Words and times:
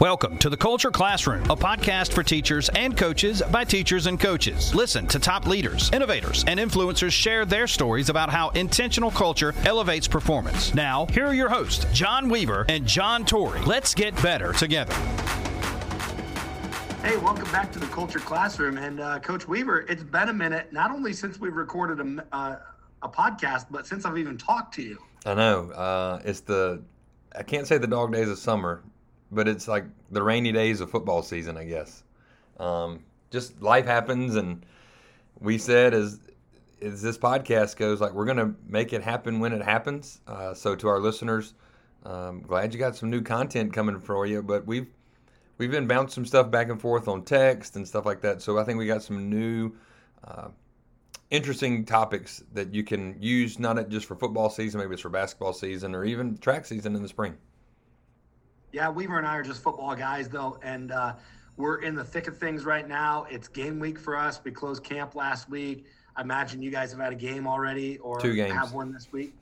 Welcome 0.00 0.38
to 0.38 0.48
the 0.48 0.56
Culture 0.56 0.92
Classroom, 0.92 1.42
a 1.50 1.56
podcast 1.56 2.12
for 2.12 2.22
teachers 2.22 2.68
and 2.68 2.96
coaches 2.96 3.42
by 3.50 3.64
teachers 3.64 4.06
and 4.06 4.20
coaches. 4.20 4.72
Listen 4.72 5.08
to 5.08 5.18
top 5.18 5.44
leaders, 5.44 5.90
innovators, 5.92 6.44
and 6.46 6.60
influencers 6.60 7.10
share 7.10 7.44
their 7.44 7.66
stories 7.66 8.08
about 8.08 8.30
how 8.30 8.50
intentional 8.50 9.10
culture 9.10 9.52
elevates 9.64 10.06
performance. 10.06 10.72
Now, 10.72 11.06
here 11.06 11.26
are 11.26 11.34
your 11.34 11.48
hosts, 11.48 11.84
John 11.92 12.28
Weaver 12.28 12.64
and 12.68 12.86
John 12.86 13.24
Torrey. 13.24 13.60
Let's 13.62 13.92
get 13.92 14.14
better 14.22 14.52
together. 14.52 14.94
Hey, 17.02 17.16
welcome 17.16 17.50
back 17.50 17.72
to 17.72 17.80
the 17.80 17.88
Culture 17.88 18.20
Classroom. 18.20 18.78
And 18.78 19.00
uh, 19.00 19.18
Coach 19.18 19.48
Weaver, 19.48 19.80
it's 19.88 20.04
been 20.04 20.28
a 20.28 20.32
minute, 20.32 20.72
not 20.72 20.92
only 20.92 21.12
since 21.12 21.40
we've 21.40 21.56
recorded 21.56 21.98
a, 21.98 22.24
uh, 22.36 22.56
a 23.02 23.08
podcast, 23.08 23.66
but 23.68 23.84
since 23.84 24.04
I've 24.04 24.16
even 24.16 24.38
talked 24.38 24.74
to 24.74 24.82
you. 24.82 24.98
I 25.26 25.34
know. 25.34 25.72
Uh, 25.72 26.22
it's 26.24 26.38
the, 26.38 26.84
I 27.34 27.42
can't 27.42 27.66
say 27.66 27.78
the 27.78 27.88
dog 27.88 28.12
days 28.12 28.28
of 28.28 28.38
summer 28.38 28.84
but 29.30 29.48
it's 29.48 29.68
like 29.68 29.84
the 30.10 30.22
rainy 30.22 30.52
days 30.52 30.80
of 30.80 30.90
football 30.90 31.22
season, 31.22 31.56
I 31.56 31.64
guess. 31.64 32.02
Um, 32.58 33.04
just 33.30 33.60
life 33.62 33.86
happens, 33.86 34.36
and 34.36 34.64
we 35.40 35.58
said 35.58 35.94
as 35.94 36.20
as 36.80 37.02
this 37.02 37.18
podcast 37.18 37.76
goes, 37.76 38.00
like 38.00 38.12
we're 38.12 38.24
gonna 38.24 38.54
make 38.66 38.92
it 38.92 39.02
happen 39.02 39.40
when 39.40 39.52
it 39.52 39.62
happens. 39.62 40.20
Uh, 40.26 40.54
so 40.54 40.74
to 40.76 40.88
our 40.88 41.00
listeners, 41.00 41.54
um, 42.04 42.42
glad 42.42 42.72
you 42.72 42.78
got 42.78 42.96
some 42.96 43.10
new 43.10 43.22
content 43.22 43.72
coming 43.72 44.00
for 44.00 44.26
you. 44.26 44.42
But 44.42 44.66
we've 44.66 44.88
we've 45.58 45.70
been 45.70 45.86
bouncing 45.86 46.14
some 46.14 46.26
stuff 46.26 46.50
back 46.50 46.68
and 46.68 46.80
forth 46.80 47.08
on 47.08 47.22
text 47.24 47.76
and 47.76 47.86
stuff 47.86 48.06
like 48.06 48.20
that. 48.22 48.42
So 48.42 48.58
I 48.58 48.64
think 48.64 48.78
we 48.78 48.86
got 48.86 49.02
some 49.02 49.28
new. 49.30 49.72
Uh, 50.24 50.48
interesting 51.30 51.84
topics 51.84 52.42
that 52.54 52.72
you 52.72 52.82
can 52.82 53.14
use 53.20 53.58
not 53.58 53.88
just 53.90 54.06
for 54.06 54.16
football 54.16 54.48
season, 54.48 54.80
maybe 54.80 54.94
it's 54.94 55.02
for 55.02 55.10
basketball 55.10 55.52
season 55.52 55.94
or 55.94 56.04
even 56.04 56.38
track 56.38 56.64
season 56.64 56.96
in 56.96 57.02
the 57.02 57.08
spring. 57.08 57.36
Yeah, 58.72 58.90
Weaver 58.90 59.18
and 59.18 59.26
I 59.26 59.36
are 59.36 59.42
just 59.42 59.62
football 59.62 59.94
guys, 59.94 60.28
though, 60.28 60.58
and 60.62 60.92
uh, 60.92 61.14
we're 61.56 61.80
in 61.82 61.94
the 61.94 62.04
thick 62.04 62.28
of 62.28 62.36
things 62.36 62.64
right 62.64 62.86
now. 62.86 63.26
It's 63.30 63.48
game 63.48 63.78
week 63.78 63.98
for 63.98 64.14
us. 64.14 64.40
We 64.44 64.50
closed 64.50 64.84
camp 64.84 65.14
last 65.14 65.48
week. 65.48 65.86
I 66.16 66.20
imagine 66.20 66.60
you 66.60 66.70
guys 66.70 66.90
have 66.90 67.00
had 67.00 67.12
a 67.12 67.16
game 67.16 67.46
already, 67.46 67.98
or 67.98 68.20
two 68.20 68.34
games. 68.34 68.52
have 68.52 68.74
one 68.74 68.92
this 68.92 69.10
week. 69.10 69.34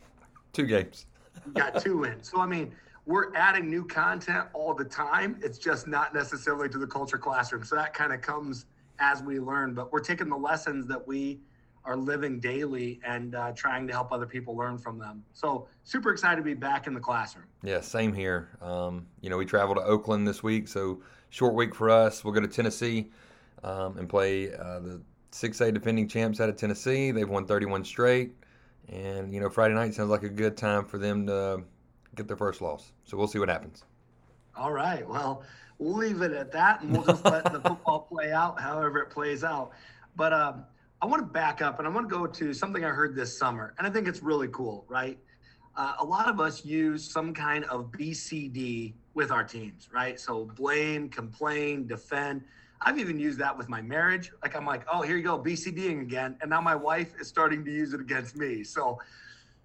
Two 0.53 0.67
games. 0.67 1.07
got 1.55 1.83
two 1.83 2.05
in. 2.05 2.23
So 2.23 2.41
I 2.41 2.47
mean, 2.47 2.73
we're 3.05 3.35
adding 3.35 3.69
new 3.69 3.85
content 3.85 4.47
all 4.53 4.75
the 4.75 4.85
time. 4.85 5.39
It's 5.43 5.59
just 5.59 5.89
not 5.89 6.15
necessarily 6.15 6.69
to 6.69 6.79
the 6.79 6.87
culture 6.87 7.19
classroom. 7.19 7.65
So 7.65 7.75
that 7.75 7.95
kind 7.95 8.13
of 8.13 8.21
comes 8.21 8.67
as 9.01 9.23
we 9.23 9.41
learn. 9.41 9.75
But 9.75 9.93
we're 9.93 10.01
taking 10.01 10.29
the 10.29 10.37
lessons 10.37 10.87
that 10.87 11.07
we 11.07 11.41
are 11.87 11.97
living 11.97 12.41
daily 12.41 13.01
and 13.05 13.35
uh, 13.35 13.53
trying 13.53 13.87
to 13.87 13.93
help 13.93 14.13
other 14.13 14.27
people 14.27 14.57
learn 14.57 14.77
from 14.77 14.99
them. 14.99 15.25
So 15.33 15.69
super 15.85 16.11
excited 16.11 16.37
to 16.37 16.43
be 16.43 16.55
back 16.55 16.87
in 16.87 16.95
the 16.95 17.01
classroom. 17.01 17.47
Yeah, 17.63 17.81
same 17.81 18.13
here. 18.13 18.51
Um, 18.61 19.07
you 19.21 19.31
know, 19.31 19.37
we 19.37 19.47
travel 19.47 19.75
to 19.77 19.83
Oakland 19.83 20.27
this 20.27 20.43
week, 20.43 20.67
so 20.67 21.01
short 21.31 21.55
week 21.55 21.75
for 21.75 21.89
us. 21.89 22.25
We'll 22.25 22.35
go 22.35 22.41
to 22.41 22.49
Tennessee 22.49 23.11
um, 23.63 23.97
and 23.99 24.09
play 24.09 24.53
uh, 24.53 24.81
the 24.81 25.01
6A 25.33 25.73
defending 25.73 26.09
champs 26.09 26.41
out 26.41 26.49
of 26.49 26.57
Tennessee. 26.57 27.13
They've 27.13 27.29
won 27.29 27.47
31 27.47 27.85
straight, 27.85 28.33
and 28.89 29.33
you 29.33 29.41
know, 29.41 29.49
Friday 29.49 29.75
night 29.75 29.95
sounds 29.95 30.11
like 30.11 30.25
a 30.25 30.29
good 30.29 30.57
time 30.57 30.85
for 30.85 30.99
them 30.99 31.27
to 31.29 31.63
get 32.17 32.27
their 32.27 32.37
first 32.37 32.61
loss. 32.61 32.93
So 33.05 33.17
we'll 33.17 33.29
see 33.29 33.39
what 33.39 33.49
happens. 33.49 33.85
All 34.57 34.73
right. 34.73 35.07
Well, 35.07 35.45
we'll 35.79 35.97
leave 35.97 36.23
it 36.23 36.33
at 36.33 36.51
that, 36.53 36.83
and 36.83 36.93
we'll 36.93 37.05
just 37.05 37.25
let 37.25 37.45
the 37.53 37.61
football 37.69 38.01
play 38.01 38.33
out, 38.33 38.61
however 38.61 38.99
it 38.99 39.11
plays 39.11 39.45
out. 39.45 39.73
But 40.17 40.33
um, 40.33 40.65
I 41.03 41.07
want 41.07 41.21
to 41.21 41.27
back 41.27 41.61
up 41.61 41.79
and 41.79 41.87
I 41.87 41.91
want 41.91 42.09
to 42.09 42.15
go 42.15 42.27
to 42.27 42.55
something 42.55 42.85
I 42.85 42.89
heard 42.89 43.15
this 43.15 43.37
summer, 43.37 43.75
and 43.79 43.87
I 43.87 43.91
think 43.91 44.09
it's 44.09 44.23
really 44.23 44.49
cool, 44.49 44.85
right? 44.89 45.19
Uh, 45.77 45.95
a 45.99 46.05
lot 46.05 46.29
of 46.29 46.41
us 46.41 46.65
use 46.65 47.05
some 47.11 47.35
kind 47.35 47.65
of 47.67 47.93
BCD 47.93 48.95
with 49.13 49.31
our 49.31 49.45
teams, 49.45 49.91
right? 49.93 50.19
So 50.19 50.47
blame, 50.47 51.11
complain, 51.11 51.87
defend. 51.87 52.43
I've 52.81 52.99
even 52.99 53.19
used 53.19 53.39
that 53.41 53.57
with 53.57 53.69
my 53.69 53.83
marriage. 53.83 54.33
Like 54.43 54.57
I'm 54.57 54.65
like, 54.65 54.87
oh, 54.91 55.03
here 55.03 55.17
you 55.17 55.23
go, 55.23 55.39
BCDing 55.39 56.01
again, 56.01 56.37
and 56.41 56.49
now 56.49 56.63
my 56.63 56.75
wife 56.75 57.13
is 57.21 57.29
starting 57.29 57.63
to 57.67 57.71
use 57.71 57.93
it 57.93 58.01
against 58.01 58.37
me. 58.37 58.65
So, 58.65 58.99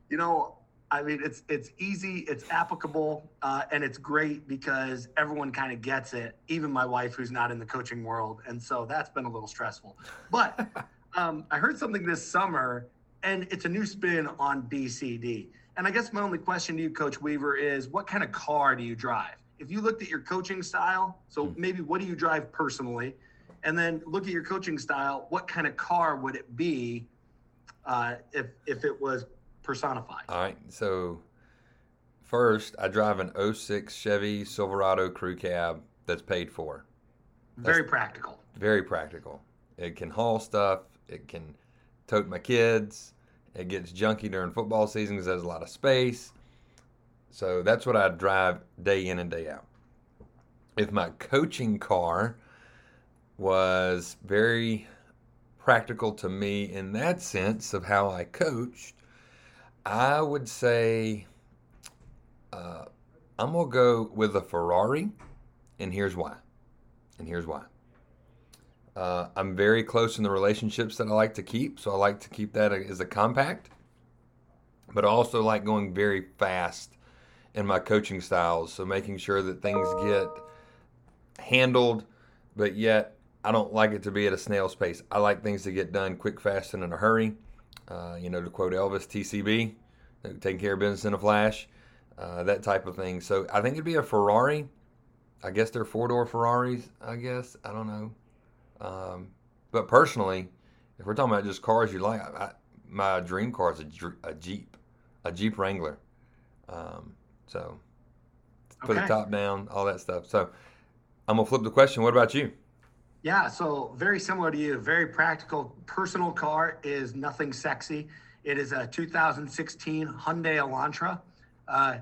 you 0.10 0.18
know, 0.18 0.58
I 0.92 1.02
mean, 1.02 1.22
it's 1.24 1.44
it's 1.48 1.70
easy, 1.78 2.26
it's 2.28 2.44
applicable, 2.50 3.32
uh, 3.42 3.64
and 3.72 3.82
it's 3.86 3.98
great 3.98 4.50
because 4.50 5.08
everyone 5.16 5.54
kind 5.54 5.72
of 5.72 5.82
gets 5.82 6.14
it. 6.14 6.36
Even 6.50 6.70
my 6.72 6.86
wife, 6.86 7.16
who's 7.16 7.32
not 7.32 7.52
in 7.52 7.60
the 7.60 7.66
coaching 7.66 8.04
world, 8.04 8.42
and 8.46 8.62
so 8.62 8.86
that's 8.86 9.10
been 9.10 9.24
a 9.24 9.32
little 9.32 9.48
stressful. 9.48 9.98
But 10.30 10.68
um, 11.16 11.46
I 11.52 11.58
heard 11.58 11.78
something 11.78 12.06
this 12.06 12.26
summer, 12.26 12.88
and 13.24 13.48
it's 13.52 13.66
a 13.66 13.70
new 13.70 13.86
spin 13.86 14.28
on 14.40 14.64
BCD. 14.64 15.48
And 15.78 15.88
I 15.88 15.92
guess 15.92 16.14
my 16.14 16.22
only 16.22 16.38
question 16.38 16.78
to 16.78 16.84
you, 16.84 16.90
Coach 16.90 17.22
Weaver, 17.22 17.56
is 17.56 17.88
what 17.88 18.08
kind 18.08 18.24
of 18.24 18.32
car 18.32 18.76
do 18.76 18.84
you 18.84 18.96
drive? 18.96 19.36
If 19.60 19.72
you 19.72 19.82
looked 19.82 20.02
at 20.02 20.10
your 20.10 20.20
coaching 20.20 20.64
style, 20.64 21.20
so 21.30 21.46
hmm. 21.48 21.62
maybe 21.62 21.82
what 21.82 22.02
do 22.02 22.08
you 22.08 22.16
drive 22.16 22.52
personally? 22.52 23.16
And 23.64 23.78
then 23.78 24.02
look 24.06 24.24
at 24.24 24.30
your 24.30 24.44
coaching 24.44 24.78
style, 24.78 25.28
what 25.30 25.48
kind 25.48 25.68
of 25.68 25.78
car 25.78 26.16
would 26.16 26.36
it 26.36 26.56
be 26.58 27.06
uh, 27.86 28.16
if, 28.32 28.48
if 28.66 28.84
it 28.84 29.00
was 29.00 29.26
personified? 29.62 30.24
All 30.30 30.42
right. 30.42 30.58
So, 30.70 31.22
first, 32.24 32.76
I 32.80 32.88
drive 32.88 33.20
an 33.20 33.32
06 33.54 33.96
Chevy 33.96 34.46
Silverado 34.46 35.10
crew 35.10 35.36
cab 35.36 35.82
that's 36.08 36.24
paid 36.24 36.52
for. 36.52 36.86
That's 37.58 37.68
very 37.68 37.84
practical. 37.84 38.40
Very 38.58 38.82
practical. 38.82 39.42
It 39.78 39.96
can 39.96 40.10
haul 40.10 40.40
stuff. 40.40 40.82
It 41.08 41.28
can 41.28 41.56
tote 42.08 42.28
my 42.28 42.40
kids. 42.40 43.14
It 43.56 43.68
gets 43.68 43.92
junky 43.92 44.32
during 44.32 44.52
football 44.52 44.88
season 44.88 45.16
because 45.16 45.26
there's 45.26 45.44
a 45.44 45.48
lot 45.48 45.62
of 45.62 45.70
space. 45.70 46.32
So 47.32 47.62
that's 47.64 47.86
what 47.86 47.96
I 47.96 48.10
drive 48.10 48.60
day 48.82 49.08
in 49.08 49.20
and 49.20 49.30
day 49.30 49.50
out. 49.50 49.66
If 50.78 50.92
my 50.92 51.10
coaching 51.20 51.80
car 51.80 52.36
was 53.38 54.18
very 54.26 54.88
practical 55.58 56.12
to 56.14 56.30
me 56.30 56.72
in 56.72 56.92
that 56.94 57.22
sense 57.22 57.74
of 57.74 57.86
how 57.86 58.10
I 58.10 58.24
coached, 58.26 58.96
I 59.86 60.22
would 60.22 60.48
say 60.48 61.26
uh, 62.54 62.86
I'm 63.40 63.54
going 63.54 63.68
to 63.68 63.72
go 63.72 64.12
with 64.14 64.36
a 64.36 64.42
Ferrari, 64.42 65.10
and 65.80 65.94
here's 65.94 66.16
why. 66.16 66.36
And 67.18 67.28
here's 67.28 67.48
why. 67.48 67.64
Uh, 69.02 69.30
I'm 69.36 69.56
very 69.56 69.84
close 69.84 70.20
in 70.20 70.24
the 70.24 70.30
relationships 70.30 70.98
that 70.98 71.08
I 71.08 71.10
like 71.10 71.34
to 71.34 71.42
keep, 71.42 71.80
so 71.80 71.92
I 71.92 71.96
like 71.96 72.20
to 72.20 72.30
keep 72.30 72.54
that 72.54 72.72
as 72.72 73.00
a 73.00 73.06
compact. 73.06 73.72
But 74.94 75.06
I 75.06 75.08
also 75.08 75.42
like 75.42 75.66
going 75.66 75.92
very 75.92 76.28
fast 76.38 76.98
in 77.56 77.66
my 77.66 77.80
coaching 77.80 78.22
styles, 78.22 78.72
so 78.72 78.86
making 78.86 79.18
sure 79.18 79.42
that 79.42 79.60
things 79.60 79.88
get 80.04 80.28
handled, 81.40 82.06
but 82.56 82.76
yet 82.76 83.16
I 83.44 83.52
don't 83.52 83.74
like 83.74 83.90
it 83.90 84.04
to 84.04 84.12
be 84.12 84.28
at 84.28 84.34
a 84.34 84.38
snail's 84.38 84.76
pace. 84.76 85.02
I 85.12 85.18
like 85.18 85.42
things 85.42 85.64
to 85.64 85.72
get 85.72 85.92
done 85.92 86.16
quick, 86.16 86.40
fast, 86.40 86.76
and 86.76 86.84
in 86.84 86.94
a 86.94 86.98
hurry. 86.98 87.34
Uh, 87.88 88.18
you 88.22 88.30
know, 88.30 88.40
to 88.40 88.52
quote 88.52 88.72
Elvis, 88.72 89.08
TCB, 89.08 89.74
taking 90.42 90.60
care 90.60 90.74
of 90.74 90.80
business 90.80 91.06
in 91.06 91.16
a 91.16 91.18
flash, 91.18 91.68
uh, 92.20 92.44
that 92.44 92.62
type 92.62 92.86
of 92.86 92.98
thing. 92.98 93.20
So 93.20 93.48
I 93.52 93.62
think 93.62 93.74
it'd 93.74 93.84
be 93.84 93.96
a 93.96 94.04
Ferrari. 94.04 94.70
I 95.44 95.50
guess 95.50 95.72
they're 95.72 95.86
four 95.86 96.08
door 96.08 96.28
Ferraris. 96.28 96.88
I 97.02 97.16
guess 97.16 97.58
I 97.66 97.72
don't 97.72 97.88
know. 97.88 98.12
Um, 98.82 99.28
but 99.72 99.88
personally, 99.88 100.50
if 101.00 101.06
we're 101.06 101.14
talking 101.14 101.32
about 101.32 101.46
just 101.46 101.62
cars 101.62 101.94
you 101.94 102.00
like, 102.00 102.22
I, 102.22 102.52
my 102.90 103.20
dream 103.22 103.52
car 103.52 103.72
is 103.72 103.80
a, 103.80 104.30
a, 104.30 104.34
Jeep, 104.34 104.76
a 105.24 105.32
Jeep 105.32 105.58
Wrangler. 105.58 105.98
Um, 106.68 107.14
so 107.48 107.80
put 108.82 108.98
okay. 108.98 109.02
the 109.02 109.08
top 109.08 109.32
down, 109.32 109.68
all 109.72 109.86
that 109.86 110.00
stuff. 110.00 110.28
So 110.28 110.50
I'm 111.28 111.38
gonna 111.38 111.46
flip 111.46 111.64
the 111.64 111.72
question. 111.72 112.04
What 112.04 112.14
about 112.14 112.34
you? 112.34 112.52
Yeah, 113.24 113.48
so 113.48 113.94
very 113.96 114.20
similar 114.20 114.50
to 114.50 114.58
you. 114.58 114.80
Very 114.80 115.06
practical. 115.06 115.76
Personal 115.86 116.32
car 116.32 116.80
is 116.84 117.14
nothing 117.14 117.54
sexy. 117.54 118.08
It 118.44 118.58
is 118.58 118.72
a 118.72 118.88
2016 118.88 120.08
Hyundai 120.08 120.58
Elantra. 120.58 121.22
Uh, 121.68 121.98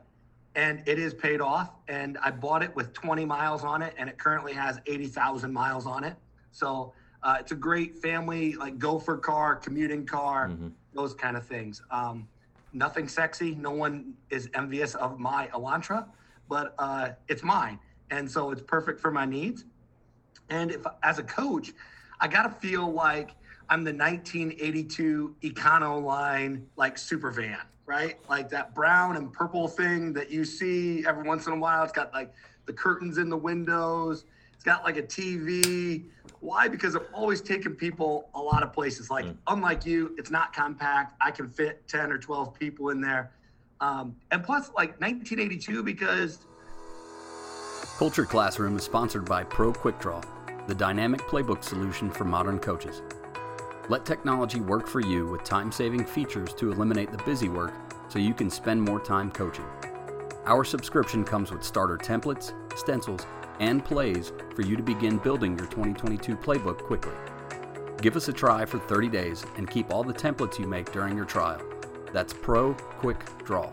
and 0.56 0.82
it 0.86 0.98
is 0.98 1.14
paid 1.14 1.42
off. 1.42 1.74
And 1.90 2.18
I 2.24 2.32
bought 2.32 2.64
it 2.64 2.74
with 2.76 2.94
20 2.94 3.26
miles 3.26 3.64
on 3.64 3.82
it, 3.82 3.94
and 3.98 4.10
it 4.10 4.18
currently 4.18 4.54
has 4.54 4.80
80,000 4.86 5.52
miles 5.52 5.86
on 5.86 6.06
it. 6.06 6.16
So 6.52 6.94
uh, 7.24 7.38
it's 7.40 7.52
a 7.52 7.56
great 7.56 7.98
family, 7.98 8.56
like 8.56 8.78
gopher 8.78 9.18
car, 9.18 9.56
commuting 9.56 10.06
car, 10.06 10.50
mm-hmm. 10.50 10.70
those 10.94 11.14
kind 11.14 11.36
of 11.36 11.46
things. 11.46 11.82
Um, 11.92 12.28
nothing 12.74 13.08
sexy. 13.08 13.56
No 13.56 13.72
one 13.72 14.14
is 14.30 14.50
envious 14.54 14.96
of 14.96 15.20
my 15.20 15.48
Elantra, 15.48 16.08
but 16.48 16.76
uh, 16.80 17.10
it's 17.28 17.44
mine. 17.44 17.80
And 18.12 18.30
so 18.30 18.52
it's 18.52 18.62
perfect 18.62 19.00
for 19.00 19.12
my 19.12 19.26
needs. 19.26 19.66
And 20.50 20.72
if 20.72 20.86
as 21.04 21.20
a 21.20 21.24
coach, 21.24 21.72
I 22.20 22.28
got 22.28 22.44
to 22.44 22.50
feel 22.50 22.92
like 22.92 23.32
I'm 23.70 23.84
the 23.84 23.94
1982 23.94 25.36
Econoline 25.44 26.64
like 26.76 26.98
super 26.98 27.30
van, 27.30 27.60
right? 27.86 28.18
Like 28.28 28.50
that 28.50 28.74
brown 28.74 29.16
and 29.16 29.32
purple 29.32 29.68
thing 29.68 30.12
that 30.14 30.32
you 30.32 30.44
see 30.44 31.06
every 31.06 31.24
once 31.24 31.46
in 31.46 31.54
a 31.54 31.58
while. 31.58 31.84
It's 31.84 31.92
got 31.92 32.12
like 32.14 32.34
the 32.66 32.74
curtains 32.74 33.20
in 33.20 33.30
the 33.30 33.38
windows 33.38 34.26
it's 34.60 34.66
got 34.66 34.84
like 34.84 34.98
a 34.98 35.04
TV. 35.04 36.04
Why? 36.42 36.68
Because 36.68 36.94
I'm 36.94 37.06
always 37.14 37.40
taking 37.40 37.76
people 37.76 38.28
a 38.36 38.42
lot 38.42 38.62
of 38.62 38.74
places. 38.74 39.10
Like, 39.10 39.24
mm. 39.24 39.38
unlike 39.48 39.86
you, 39.86 40.14
it's 40.18 40.32
not 40.32 40.52
compact. 40.52 41.16
I 41.22 41.32
can 41.32 41.48
fit 41.48 41.88
10 41.88 42.12
or 42.12 42.18
12 42.18 42.60
people 42.60 42.90
in 42.90 43.00
there. 43.00 43.32
Um, 43.80 44.18
and 44.32 44.44
plus, 44.44 44.70
like 44.76 45.00
1982, 45.00 45.82
because 45.82 46.40
Culture 47.98 48.26
Classroom 48.26 48.76
is 48.76 48.84
sponsored 48.84 49.24
by 49.24 49.46
Pro 49.46 49.72
Quick 49.72 49.98
Draw, 49.98 50.22
the 50.68 50.76
dynamic 50.76 51.22
playbook 51.22 51.64
solution 51.64 52.12
for 52.12 52.26
modern 52.26 52.60
coaches. 52.60 53.02
Let 53.88 54.06
technology 54.06 54.60
work 54.60 54.88
for 54.88 55.00
you 55.00 55.28
with 55.28 55.46
time 55.46 55.72
saving 55.72 56.04
features 56.04 56.54
to 56.56 56.70
eliminate 56.70 57.14
the 57.14 57.24
busy 57.24 57.48
work 57.48 57.72
so 58.10 58.20
you 58.20 58.34
can 58.34 58.50
spend 58.50 58.82
more 58.82 59.00
time 59.00 59.32
coaching. 59.32 59.66
Our 60.44 60.66
subscription 60.66 61.24
comes 61.24 61.50
with 61.50 61.64
starter 61.64 61.98
templates, 61.98 62.54
stencils, 62.78 63.26
and 63.60 63.84
plays 63.84 64.32
for 64.56 64.62
you 64.62 64.76
to 64.76 64.84
begin 64.84 65.18
building 65.18 65.58
your 65.58 65.68
2022 65.68 66.36
playbook 66.36 66.80
quickly. 66.80 67.14
Give 68.02 68.16
us 68.16 68.28
a 68.28 68.34
try 68.34 68.66
for 68.66 68.80
30 68.80 69.10
days 69.10 69.46
and 69.58 69.70
keep 69.70 69.92
all 69.94 70.04
the 70.04 70.14
templates 70.14 70.58
you 70.58 70.68
make 70.68 70.92
during 70.92 71.16
your 71.16 71.26
trial. 71.26 71.62
That's 72.14 72.34
Pro 72.34 72.74
Quick 72.74 73.20
Draw. 73.44 73.72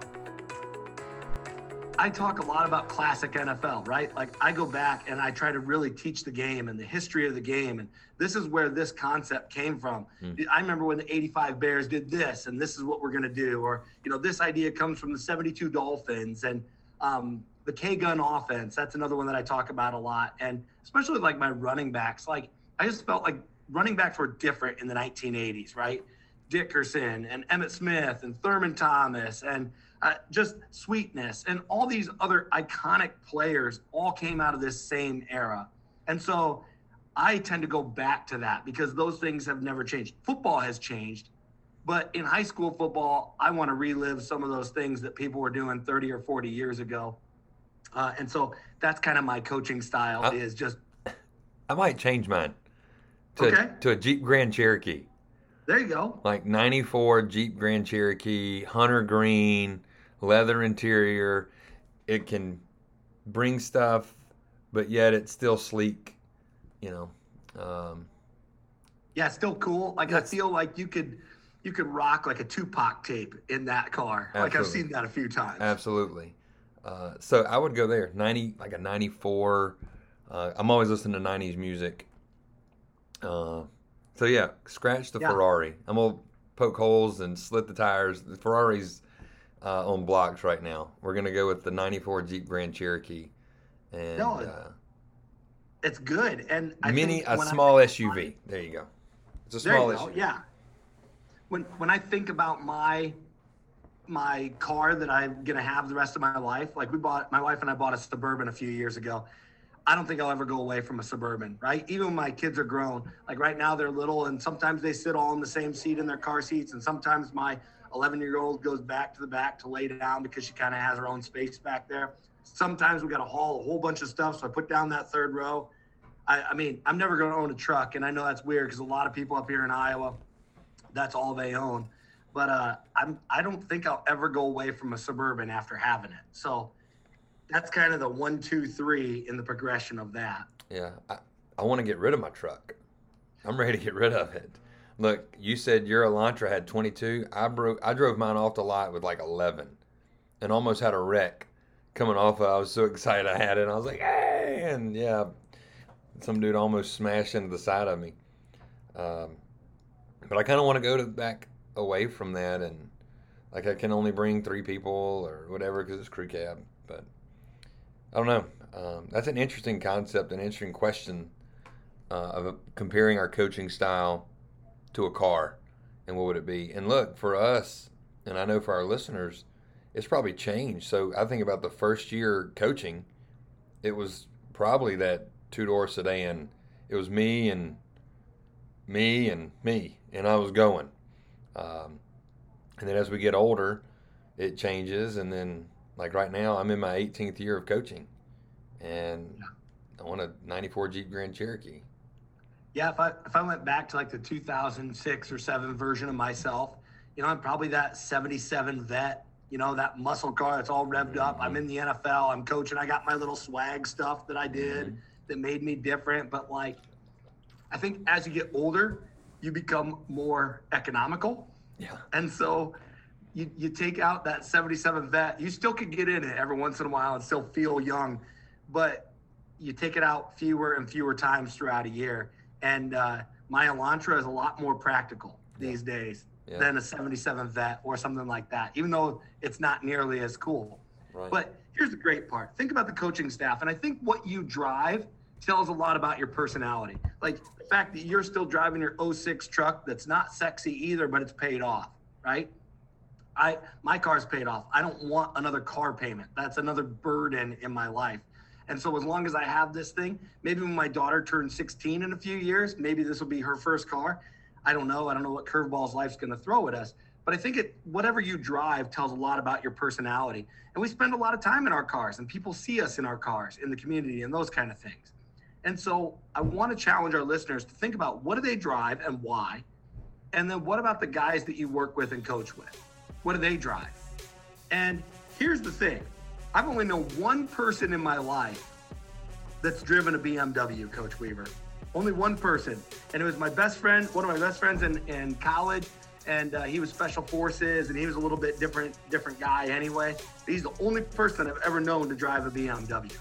I 1.99 2.11
talk 2.11 2.41
a 2.41 2.45
lot 2.45 2.67
about 2.67 2.89
classic 2.89 3.33
NFL, 3.33 3.89
right? 3.89 4.15
Like 4.15 4.37
I 4.41 4.53
go 4.53 4.67
back 4.67 5.09
and 5.09 5.21
I 5.21 5.31
try 5.31 5.51
to 5.51 5.61
really 5.61 5.91
teach 5.91 6.25
the 6.25 6.31
game 6.31 6.69
and 6.69 6.79
the 6.79 6.85
history 6.85 7.27
of 7.27 7.35
the 7.35 7.41
game. 7.41 7.79
And 7.79 7.89
this 8.19 8.37
is 8.37 8.47
where 8.49 8.69
this 8.69 8.93
concept 8.93 9.53
came 9.53 9.79
from. 9.79 10.07
Mm. 10.23 10.45
I 10.51 10.61
remember 10.61 10.85
when 10.85 10.99
the 10.99 11.15
85 11.15 11.59
Bears 11.59 11.89
did 11.89 12.11
this, 12.11 12.47
and 12.47 12.61
this 12.61 12.77
is 12.77 12.85
what 12.85 13.01
we're 13.01 13.13
going 13.13 13.23
to 13.23 13.29
do. 13.29 13.63
Or, 13.63 13.85
you 14.05 14.11
know, 14.11 14.19
this 14.19 14.41
idea 14.41 14.71
comes 14.71 14.99
from 14.99 15.13
the 15.13 15.19
72 15.19 15.71
Dolphins 15.71 16.45
and 16.45 16.63
um, 17.01 17.43
the 17.67 17.73
K 17.73 17.97
gun 17.97 18.21
offense. 18.21 18.75
That's 18.75 18.95
another 18.95 19.17
one 19.17 19.27
that 19.27 19.35
I 19.35 19.43
talk 19.43 19.71
about 19.71 19.93
a 19.93 19.99
lot. 19.99 20.35
And 20.41 20.65
especially 20.83 21.19
like 21.19 21.39
my 21.39 21.51
running 21.51 21.93
backs, 21.93 22.27
like 22.27 22.49
I 22.79 22.87
just 22.87 23.05
felt 23.05 23.25
like 23.25 23.37
running 23.71 23.97
backs 23.97 24.19
were 24.19 24.29
different 24.29 24.81
in 24.81 24.87
the 24.87 24.95
1980s, 24.95 25.77
right? 25.77 26.03
Dickerson 26.49 27.27
and 27.27 27.47
Emmitt 27.49 27.71
Smith 27.71 28.23
and 28.23 28.41
Thurman 28.41 28.75
Thomas 28.75 29.43
and 29.43 29.71
uh, 30.03 30.15
just 30.31 30.57
sweetness, 30.71 31.45
and 31.49 31.61
all 31.69 31.87
these 31.87 32.09
other 32.21 32.49
iconic 32.53 33.11
players 33.27 33.81
all 33.93 34.13
came 34.13 34.41
out 34.41 34.55
of 34.55 34.61
this 34.61 34.81
same 34.81 35.27
era. 35.31 35.69
And 36.07 36.21
so 36.21 36.65
I 37.17 37.39
tend 37.39 37.63
to 37.63 37.69
go 37.69 37.83
back 37.83 38.27
to 38.29 38.39
that 38.39 38.65
because 38.65 38.95
those 38.95 39.19
things 39.19 39.45
have 39.47 39.63
never 39.63 39.83
changed. 39.83 40.15
Football 40.23 40.61
has 40.61 40.79
changed, 40.79 41.31
but 41.85 42.11
in 42.15 42.25
high 42.25 42.43
school 42.43 42.71
football, 42.79 43.35
I 43.41 43.51
want 43.51 43.71
to 43.71 43.75
relive 43.75 44.23
some 44.23 44.45
of 44.45 44.51
those 44.51 44.71
things 44.71 45.01
that 45.01 45.15
people 45.17 45.41
were 45.41 45.51
doing 45.51 45.81
30 45.81 46.13
or 46.13 46.21
40 46.21 46.49
years 46.49 46.79
ago. 46.79 47.17
Uh, 47.93 48.13
and 48.19 48.31
so 48.31 48.55
that's 48.81 49.01
kind 49.01 49.19
of 49.19 49.25
my 49.25 49.41
coaching 49.41 49.81
style 49.81 50.23
I, 50.25 50.31
is 50.35 50.55
just. 50.55 50.77
I 51.69 51.75
might 51.75 51.99
change 51.99 52.29
mine 52.29 52.55
to, 53.37 53.47
okay. 53.47 53.71
to 53.81 53.91
a 53.91 53.97
Jeep 53.97 54.23
Grand 54.23 54.53
Cherokee. 54.53 55.05
There 55.67 55.79
you 55.79 55.89
go. 55.89 56.21
Like 56.23 56.47
94 56.47 57.23
Jeep 57.23 57.59
Grand 57.59 57.87
Cherokee, 57.87 58.65
Hunter 58.65 59.03
Green, 59.03 59.81
leather 60.21 60.63
interior. 60.63 61.51
It 62.07 62.27
can 62.27 62.61
bring 63.27 63.59
stuff, 63.59 64.15
but 64.73 64.89
yet 64.89 65.13
it's 65.13 65.33
still 65.33 65.57
sleek. 65.57 66.15
You 66.81 66.91
know. 66.91 67.11
Um, 67.61 68.07
yeah, 69.17 69.29
still 69.29 69.57
cool. 69.57 69.95
Like 69.97 70.13
I 70.13 70.21
feel 70.21 70.49
like 70.49 70.79
you 70.79 70.87
could 70.87 71.19
you 71.65 71.73
could 71.73 71.87
rock 71.87 72.27
like 72.27 72.39
a 72.39 72.45
Tupac 72.45 73.03
tape 73.05 73.35
in 73.49 73.65
that 73.65 73.91
car. 73.91 74.31
Absolutely. 74.35 74.41
Like 74.41 74.57
I've 74.57 74.67
seen 74.67 74.89
that 74.91 75.05
a 75.05 75.09
few 75.09 75.29
times. 75.29 75.61
Absolutely. 75.61 76.36
Uh, 76.87 77.15
so 77.19 77.43
I 77.43 77.59
would 77.59 77.75
go 77.75 77.89
there. 77.89 78.13
Ninety, 78.15 78.55
like 78.61 78.73
a 78.73 78.79
ninety-four. 78.79 79.77
Uh, 80.31 80.53
I'm 80.57 80.71
always 80.71 80.89
listening 80.89 81.21
to 81.21 81.29
'90s 81.29 81.57
music. 81.57 82.07
Uh, 83.23 83.63
so 84.15 84.25
yeah, 84.25 84.51
scratch 84.67 85.11
the 85.11 85.19
yeah. 85.19 85.31
Ferrari. 85.31 85.75
I'm 85.89 85.97
gonna 85.97 86.15
poke 86.55 86.77
holes 86.77 87.21
and 87.21 87.37
slit 87.37 87.67
the 87.67 87.75
tires. 87.75 88.23
The 88.23 88.37
Ferrari's 88.37 89.03
uh, 89.65 89.91
on 89.91 90.05
blocks 90.05 90.45
right 90.45 90.63
now. 90.63 90.93
We're 91.01 91.15
gonna 91.15 91.33
go 91.33 91.49
with 91.49 91.65
the 91.65 91.73
'94 91.73 92.23
Jeep 92.23 92.49
Grand 92.49 92.73
Cherokee, 92.73 93.31
and 93.93 94.19
no, 94.19 94.35
uh, 94.35 94.69
it's 95.83 95.99
good. 95.99 96.47
And 96.49 96.73
I 96.85 96.93
mini 96.93 97.25
a 97.27 97.37
small 97.39 97.75
SUV. 97.77 98.35
There 98.47 98.63
you 98.63 98.71
go. 98.71 98.87
It's 99.47 99.57
a 99.57 99.61
small 99.61 99.89
SUV. 99.89 100.15
Yeah. 100.15 100.39
When 101.49 101.63
when 101.79 101.91
I 101.91 101.99
think 101.99 102.29
about 102.29 102.65
my 102.65 103.13
my 104.09 104.51
car 104.59 104.95
that 104.95 105.11
I'm 105.11 105.45
gonna 105.45 105.63
have 105.63 105.89
the 105.89 105.95
rest 105.95 106.17
of 106.17 106.23
my 106.23 106.39
life, 106.39 106.77
like 106.77 106.93
we 106.93 106.99
bought 106.99 107.31
my 107.33 107.41
wife 107.41 107.61
and 107.61 107.71
I 107.71 107.75
bought 107.75 107.95
a 107.95 107.99
suburban 107.99 108.49
a 108.49 108.53
few 108.53 108.71
years 108.71 108.97
ago. 108.97 109.25
I 109.87 109.95
don't 109.95 110.07
think 110.07 110.21
I'll 110.21 110.31
ever 110.31 110.45
go 110.45 110.61
away 110.61 110.81
from 110.81 110.99
a 110.99 111.03
suburban, 111.03 111.57
right? 111.61 111.85
Even 111.89 112.07
when 112.07 112.17
my 112.17 112.31
kids 112.31 112.59
are 112.59 112.65
grown, 112.65 113.09
like 113.29 113.39
right 113.39 113.57
now 113.57 113.77
they're 113.77 113.91
little 113.91 114.27
and 114.27 114.43
sometimes 114.43 114.83
they 114.83 114.93
sit 114.93 115.15
all 115.15 115.33
in 115.33 115.41
the 115.41 115.47
same 115.47 115.73
seat 115.73 115.99
in 115.99 116.07
their 116.07 116.17
car 116.17 116.43
seats, 116.43 116.73
and 116.73 116.83
sometimes 116.83 117.33
my 117.33 117.57
11 117.95 118.21
year 118.21 118.39
old 118.39 118.63
goes 118.63 118.81
back 118.81 119.15
to 119.15 119.21
the 119.21 119.27
back 119.27 119.59
to 119.61 119.69
lay 119.69 119.89
down 119.89 120.23
because 120.23 120.45
she 120.45 120.53
kind 120.53 120.75
of 120.75 120.81
has 120.81 120.99
her 120.99 121.07
own 121.07 121.23
space 121.23 121.59
back 121.59 121.89
there. 121.89 122.15
Sometimes 122.43 123.03
we 123.03 123.09
got 123.09 123.19
to 123.19 123.25
haul 123.25 123.61
a 123.61 123.63
whole 123.63 123.79
bunch 123.79 124.03
of 124.03 124.09
stuff. 124.09 124.41
So 124.41 124.47
I 124.47 124.51
put 124.51 124.69
down 124.69 124.89
that 124.91 125.11
third 125.11 125.35
row. 125.35 125.69
I, 126.29 126.43
I 126.43 126.55
mean, 126.55 126.81
I'm 126.87 126.99
never 126.99 127.17
going 127.17 127.31
to 127.31 127.37
own 127.37 127.51
a 127.51 127.55
truck. 127.55 127.95
And 127.95 128.05
I 128.05 128.11
know 128.11 128.25
that's 128.25 128.45
weird 128.45 128.67
because 128.67 128.81
a 128.81 128.85
lot 128.85 129.07
of 129.07 129.13
people 129.13 129.37
up 129.37 129.49
here 129.49 129.65
in 129.65 129.71
Iowa, 129.71 130.15
that's 130.93 131.15
all 131.15 131.35
they 131.35 131.55
own. 131.55 131.89
But 132.37 132.51
uh, 132.51 132.77
I'm, 132.95 133.19
I 133.31 133.41
don't 133.41 133.67
think 133.67 133.87
I'll 133.87 134.05
ever 134.07 134.29
go 134.29 134.43
away 134.43 134.71
from 134.71 134.93
a 134.93 134.99
Suburban 134.99 135.49
after 135.49 135.75
having 135.75 136.11
it. 136.11 136.19
So 136.33 136.71
that's 137.49 137.71
kind 137.71 137.95
of 137.95 138.01
the 138.01 138.11
one, 138.11 138.41
two, 138.41 138.67
three 138.67 139.25
in 139.27 139.39
the 139.39 139.43
progression 139.43 139.99
of 139.99 140.13
that. 140.13 140.45
Yeah. 140.69 140.91
I, 141.09 141.17
I 141.57 141.63
want 141.63 141.79
to 141.79 141.83
get 141.83 141.97
rid 141.97 142.13
of 142.13 142.21
my 142.21 142.29
truck. 142.29 142.75
I'm 143.47 143.59
ready 143.59 143.79
to 143.79 143.83
get 143.83 143.95
rid 143.95 144.13
of 144.13 144.35
it. 144.35 144.51
Look, 144.99 145.35
you 145.41 145.57
said 145.57 145.87
your 145.87 146.05
Elantra 146.05 146.51
had 146.51 146.67
22. 146.67 147.25
I 147.33 147.49
broke. 147.49 147.79
I 147.83 147.95
drove 147.95 148.19
mine 148.19 148.37
off 148.37 148.55
the 148.55 148.65
lot 148.65 148.93
with 148.93 149.03
like 149.03 149.21
11, 149.21 149.67
and 150.43 150.53
almost 150.53 150.83
had 150.83 150.93
a 150.93 150.99
wreck 150.99 151.47
coming 151.95 152.17
off. 152.17 152.39
Of, 152.43 152.49
I 152.49 152.59
was 152.59 152.71
so 152.71 152.85
excited 152.85 153.27
I 153.27 153.39
had 153.39 153.57
it. 153.57 153.63
And 153.63 153.71
I 153.71 153.77
was 153.77 153.87
like, 153.87 154.01
hey, 154.01 154.69
and 154.69 154.95
yeah, 154.95 155.25
some 156.21 156.39
dude 156.39 156.55
almost 156.55 156.93
smashed 156.93 157.35
into 157.35 157.49
the 157.49 157.59
side 157.59 157.89
of 157.89 157.99
me. 157.99 158.13
Um, 158.95 159.37
but 160.29 160.37
I 160.37 160.43
kind 160.43 160.61
of 160.61 160.67
want 160.67 160.77
to 160.77 160.83
go 160.83 160.99
to 160.99 161.05
back 161.05 161.49
away 161.77 162.07
from 162.07 162.33
that, 162.33 162.63
and 162.63 162.89
like 163.53 163.67
I 163.67 163.75
can 163.75 163.93
only 163.93 164.11
bring 164.11 164.43
three 164.43 164.63
people 164.63 165.27
or 165.29 165.47
whatever 165.49 165.85
because 165.85 166.01
it's 166.01 166.09
crew 166.09 166.29
cab. 166.29 166.59
But 166.87 167.05
I 168.13 168.17
don't 168.17 168.27
know. 168.27 168.45
Um, 168.75 169.09
that's 169.11 169.29
an 169.29 169.39
interesting 169.39 169.81
concept, 169.81 170.33
an 170.33 170.41
interesting 170.41 170.73
question 170.73 171.31
uh, 172.11 172.31
of 172.31 172.57
comparing 172.75 173.19
our 173.19 173.29
coaching 173.29 173.69
style 173.69 174.29
to 174.93 175.07
a 175.07 175.11
car 175.11 175.59
and 176.07 176.17
what 176.17 176.27
would 176.27 176.37
it 176.37 176.47
be? 176.47 176.73
And 176.73 176.89
look, 176.89 177.17
for 177.17 177.37
us, 177.37 177.91
and 178.25 178.39
I 178.39 178.45
know 178.45 178.61
for 178.61 178.75
our 178.75 178.85
listeners, 178.85 179.45
it's 179.95 180.07
probably 180.07 180.33
changed. 180.33 180.87
So 180.87 181.13
I 181.17 181.25
think 181.25 181.43
about 181.43 181.63
the 181.63 181.71
first 181.71 182.13
year 182.13 182.53
coaching, 182.55 183.05
it 183.83 183.93
was 183.93 184.27
probably 184.53 184.97
that 184.97 185.29
two 185.51 185.67
door 185.67 185.89
sedan. 185.89 186.51
It 186.89 186.97
was 186.97 187.11
me 187.11 187.49
and 187.49 187.77
me 188.87 189.29
and 189.29 189.51
me, 189.63 189.99
and 190.13 190.29
I 190.29 190.37
was 190.37 190.53
going. 190.53 190.89
Um, 191.57 191.99
and 192.79 192.89
then 192.89 192.97
as 192.97 193.11
we 193.11 193.19
get 193.19 193.35
older, 193.35 193.83
it 194.39 194.57
changes. 194.57 195.17
And 195.17 195.33
then, 195.33 195.67
like 195.97 196.15
right 196.15 196.31
now, 196.31 196.57
I'm 196.57 196.71
in 196.71 196.79
my 196.79 196.95
18th 196.97 197.41
year 197.41 197.57
of 197.57 197.67
coaching, 197.67 198.07
and 198.81 199.35
I 199.99 200.03
want 200.03 200.21
a 200.21 200.31
'94 200.47 200.89
Jeep 200.89 201.11
Grand 201.11 201.35
Cherokee. 201.35 201.81
Yeah, 202.75 202.91
if 202.91 203.01
I 203.01 203.13
if 203.25 203.35
I 203.35 203.43
went 203.43 203.65
back 203.65 203.89
to 203.91 203.97
like 203.97 204.11
the 204.11 204.19
2006 204.19 205.33
or 205.33 205.39
seven 205.39 205.75
version 205.75 206.11
of 206.11 206.15
myself, 206.15 206.77
you 207.17 207.23
know, 207.23 207.29
I'm 207.31 207.41
probably 207.41 207.69
that 207.69 207.97
77 207.97 208.85
Vette. 208.85 209.25
You 209.49 209.59
know, 209.59 209.75
that 209.77 209.99
muscle 209.99 210.33
car 210.33 210.57
that's 210.57 210.69
all 210.69 210.87
revved 210.87 211.17
up. 211.17 211.39
I'm 211.41 211.57
in 211.57 211.67
the 211.69 211.77
NFL. 211.77 212.31
I'm 212.31 212.45
coaching. 212.45 212.77
I 212.77 212.85
got 212.85 213.07
my 213.07 213.15
little 213.15 213.37
swag 213.37 213.87
stuff 213.87 214.27
that 214.27 214.37
I 214.37 214.49
did 214.49 214.89
mm-hmm. 214.89 214.97
that 215.29 215.39
made 215.39 215.63
me 215.63 215.77
different. 215.77 216.31
But 216.31 216.51
like, 216.51 216.77
I 217.71 217.79
think 217.79 218.01
as 218.09 218.27
you 218.27 218.33
get 218.33 218.51
older, 218.53 219.05
you 219.47 219.53
become 219.53 220.01
more 220.09 220.63
economical. 220.73 221.49
Yeah. 221.79 221.97
And 222.13 222.31
so 222.31 222.75
you, 223.33 223.49
you 223.57 223.71
take 223.71 224.01
out 224.01 224.25
that 224.25 224.45
77 224.45 225.09
Vette, 225.09 225.41
you 225.41 225.49
still 225.51 225.73
could 225.73 225.91
get 225.91 226.09
in 226.09 226.25
it 226.25 226.37
every 226.37 226.57
once 226.57 226.81
in 226.81 226.87
a 226.87 226.89
while 226.89 227.15
and 227.15 227.23
still 227.23 227.45
feel 227.55 227.81
young, 227.81 228.21
but 228.71 229.13
you 229.61 229.73
take 229.73 229.97
it 229.97 230.03
out 230.03 230.37
fewer 230.37 230.75
and 230.75 230.91
fewer 230.91 231.15
times 231.15 231.55
throughout 231.55 231.87
a 231.87 231.89
year. 231.89 232.33
And 232.61 232.95
uh, 232.95 233.23
my 233.49 233.67
Elantra 233.67 234.19
is 234.19 234.27
a 234.27 234.31
lot 234.31 234.61
more 234.61 234.75
practical 234.75 235.39
these 235.59 235.83
yeah. 235.87 235.95
days 235.95 236.25
yeah. 236.49 236.59
than 236.59 236.77
a 236.77 236.81
77 236.81 237.49
Vette 237.49 237.81
or 237.85 237.97
something 237.97 238.27
like 238.27 238.51
that, 238.51 238.73
even 238.75 238.91
though 238.91 239.23
it's 239.43 239.61
not 239.61 239.85
nearly 239.85 240.21
as 240.21 240.37
cool. 240.37 240.81
Right. 241.15 241.31
But 241.31 241.55
here's 241.79 241.91
the 241.91 241.97
great 241.97 242.29
part 242.29 242.51
think 242.59 242.73
about 242.73 242.89
the 242.89 242.93
coaching 242.93 243.31
staff. 243.31 243.61
And 243.61 243.71
I 243.71 243.75
think 243.75 244.01
what 244.03 244.27
you 244.27 244.43
drive 244.43 245.07
tells 245.41 245.69
a 245.69 245.73
lot 245.73 245.97
about 245.97 246.19
your 246.19 246.29
personality. 246.29 246.97
Like 247.23 247.39
the 247.59 247.65
fact 247.65 247.93
that 247.95 248.05
you're 248.05 248.23
still 248.23 248.45
driving 248.45 248.81
your 248.81 248.97
06 249.13 249.49
truck 249.49 249.87
that's 249.87 250.07
not 250.07 250.33
sexy 250.33 250.73
either, 250.87 251.09
but 251.09 251.23
it's 251.23 251.33
paid 251.33 251.63
off, 251.63 251.91
right? 252.25 252.49
I 253.37 253.59
my 253.83 253.99
car's 253.99 254.25
paid 254.25 254.47
off. 254.47 254.65
I 254.73 254.81
don't 254.81 255.05
want 255.05 255.33
another 255.37 255.61
car 255.61 255.93
payment. 255.93 256.31
That's 256.37 256.57
another 256.57 256.83
burden 256.83 257.57
in 257.61 257.71
my 257.71 257.87
life. 257.89 258.21
And 258.69 258.81
so 258.81 258.97
as 258.97 259.05
long 259.05 259.27
as 259.27 259.35
I 259.35 259.45
have 259.45 259.73
this 259.73 259.93
thing, 259.93 260.19
maybe 260.43 260.63
when 260.63 260.75
my 260.75 260.89
daughter 260.89 261.23
turns 261.23 261.55
16 261.55 262.03
in 262.03 262.13
a 262.13 262.17
few 262.17 262.37
years, 262.37 262.77
maybe 262.79 263.03
this 263.05 263.21
will 263.21 263.29
be 263.29 263.41
her 263.41 263.57
first 263.57 263.89
car. 263.89 264.21
I 264.65 264.73
don't 264.73 264.89
know. 264.89 265.09
I 265.09 265.15
don't 265.15 265.23
know 265.23 265.31
what 265.33 265.47
curveballs 265.47 265.95
life's 265.95 266.17
going 266.17 266.31
to 266.31 266.37
throw 266.37 266.67
at 266.67 266.75
us. 266.75 266.95
but 267.25 267.35
I 267.35 267.37
think 267.37 267.57
it 267.57 267.75
whatever 267.85 268.21
you 268.21 268.39
drive 268.39 268.91
tells 268.91 269.13
a 269.13 269.15
lot 269.15 269.39
about 269.39 269.63
your 269.63 269.73
personality. 269.73 270.47
And 270.75 270.83
we 270.83 270.89
spend 270.89 271.13
a 271.13 271.17
lot 271.17 271.35
of 271.35 271.41
time 271.41 271.67
in 271.67 271.73
our 271.73 271.85
cars, 271.85 272.19
and 272.19 272.29
people 272.29 272.53
see 272.53 272.81
us 272.81 272.99
in 272.99 273.05
our 273.05 273.17
cars 273.17 273.59
in 273.63 273.71
the 273.71 273.77
community 273.77 274.23
and 274.23 274.33
those 274.33 274.49
kind 274.49 274.71
of 274.71 274.79
things. 274.79 275.13
And 275.67 275.79
so 275.79 276.17
I 276.37 276.43
want 276.43 276.71
to 276.71 276.83
challenge 276.83 277.17
our 277.17 277.25
listeners 277.25 277.65
to 277.65 277.75
think 277.75 277.97
about 277.97 278.23
what 278.23 278.37
do 278.37 278.41
they 278.41 278.55
drive 278.55 279.01
and 279.05 279.21
why, 279.21 279.65
and 280.33 280.49
then 280.49 280.65
what 280.65 280.79
about 280.79 281.01
the 281.01 281.09
guys 281.09 281.43
that 281.43 281.57
you 281.57 281.69
work 281.69 281.97
with 281.97 282.13
and 282.13 282.25
coach 282.25 282.57
with? 282.57 282.81
What 283.25 283.33
do 283.33 283.41
they 283.41 283.57
drive? 283.57 283.91
And 284.71 285.03
here's 285.41 285.61
the 285.61 285.73
thing: 285.73 286.01
I've 286.55 286.69
only 286.69 286.85
known 286.85 287.03
one 287.19 287.49
person 287.49 287.93
in 287.93 288.01
my 288.01 288.17
life 288.17 288.71
that's 289.61 289.83
driven 289.83 290.15
a 290.15 290.19
BMW, 290.21 290.91
Coach 290.91 291.19
Weaver. 291.19 291.47
Only 291.97 292.13
one 292.13 292.37
person, 292.37 292.81
and 293.13 293.21
it 293.21 293.25
was 293.25 293.37
my 293.37 293.51
best 293.51 293.79
friend, 293.79 294.07
one 294.15 294.25
of 294.25 294.31
my 294.31 294.39
best 294.39 294.61
friends 294.61 294.85
in, 294.85 294.99
in 295.09 295.35
college 295.35 295.89
and 296.29 296.57
uh, 296.57 296.63
he 296.63 296.81
was 296.81 296.91
special 296.91 297.23
forces 297.23 297.89
and 297.89 297.97
he 297.97 298.05
was 298.05 298.17
a 298.17 298.19
little 298.19 298.37
bit 298.37 298.59
different 298.59 298.97
different 299.11 299.39
guy 299.39 299.67
anyway 299.67 300.13
he's 300.45 300.65
the 300.65 300.73
only 300.81 301.01
person 301.01 301.47
i've 301.47 301.61
ever 301.65 301.79
known 301.79 302.09
to 302.09 302.17
drive 302.17 302.45
a 302.47 302.51
bmw 302.51 303.13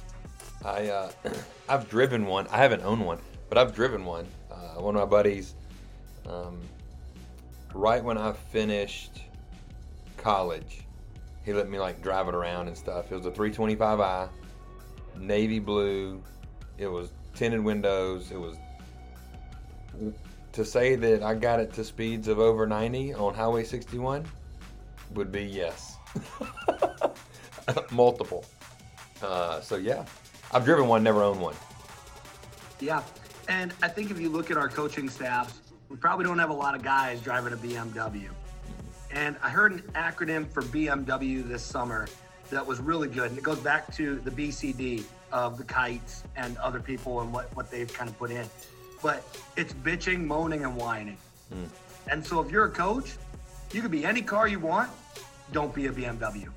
I 0.65 0.87
uh, 0.87 1.11
I've 1.69 1.89
driven 1.89 2.25
one. 2.25 2.47
I 2.47 2.57
haven't 2.57 2.81
owned 2.81 3.05
one, 3.05 3.19
but 3.49 3.57
I've 3.57 3.73
driven 3.73 4.03
one. 4.03 4.27
Uh, 4.51 4.81
one 4.81 4.95
of 4.95 5.01
my 5.01 5.05
buddies, 5.05 5.53
um, 6.27 6.59
right 7.73 8.03
when 8.03 8.17
I 8.17 8.33
finished 8.33 9.21
college, 10.17 10.81
he 11.45 11.53
let 11.53 11.69
me 11.69 11.79
like 11.79 12.01
drive 12.01 12.27
it 12.27 12.33
around 12.33 12.67
and 12.67 12.75
stuff. 12.75 13.11
It 13.11 13.15
was 13.15 13.27
a 13.27 13.31
325i, 13.31 14.29
navy 15.19 15.59
blue. 15.59 16.21
It 16.79 16.87
was 16.87 17.11
tinted 17.35 17.63
windows. 17.63 18.31
It 18.31 18.39
was 18.39 18.57
to 20.51 20.65
say 20.65 20.95
that 20.95 21.21
I 21.21 21.35
got 21.35 21.59
it 21.59 21.73
to 21.73 21.83
speeds 21.83 22.27
of 22.27 22.39
over 22.39 22.65
90 22.65 23.13
on 23.13 23.33
Highway 23.33 23.63
61 23.63 24.25
would 25.13 25.31
be 25.31 25.43
yes. 25.43 25.97
Multiple. 27.91 28.45
Uh, 29.21 29.61
so 29.61 29.75
yeah, 29.75 30.05
I've 30.55 30.63
driven 30.63 30.87
one, 30.87 31.03
never 31.03 31.21
owned 31.21 31.41
one. 31.41 31.53
Yeah. 32.79 33.03
And 33.49 33.73
I 33.83 33.89
think 33.89 34.09
if 34.09 34.21
you 34.21 34.29
look 34.29 34.49
at 34.49 34.55
our 34.55 34.69
coaching 34.69 35.09
staffs, 35.09 35.59
we 35.89 35.97
probably 35.97 36.23
don't 36.23 36.39
have 36.39 36.49
a 36.49 36.53
lot 36.53 36.75
of 36.75 36.81
guys 36.81 37.19
driving 37.19 37.51
a 37.51 37.57
BMW. 37.57 38.29
And 39.11 39.35
I 39.43 39.49
heard 39.49 39.73
an 39.73 39.81
acronym 39.95 40.49
for 40.49 40.61
BMW 40.61 41.45
this 41.45 41.61
summer 41.61 42.07
that 42.51 42.65
was 42.65 42.79
really 42.79 43.09
good. 43.09 43.31
And 43.31 43.37
it 43.37 43.43
goes 43.43 43.59
back 43.59 43.93
to 43.97 44.15
the 44.19 44.31
BCD 44.31 45.03
of 45.33 45.57
the 45.57 45.65
kites 45.65 46.23
and 46.37 46.55
other 46.59 46.79
people 46.79 47.19
and 47.19 47.33
what, 47.33 47.53
what 47.53 47.69
they've 47.69 47.93
kind 47.93 48.09
of 48.09 48.17
put 48.17 48.31
in. 48.31 48.47
But 49.03 49.25
it's 49.57 49.73
bitching, 49.73 50.23
moaning, 50.23 50.63
and 50.63 50.77
whining. 50.77 51.17
Mm. 51.53 51.67
And 52.09 52.25
so 52.25 52.39
if 52.39 52.49
you're 52.49 52.65
a 52.65 52.71
coach, 52.71 53.17
you 53.73 53.81
could 53.81 53.91
be 53.91 54.05
any 54.05 54.21
car 54.21 54.47
you 54.47 54.59
want. 54.59 54.89
Don't 55.51 55.75
be 55.75 55.87
a 55.87 55.91
BMW. 55.91 56.47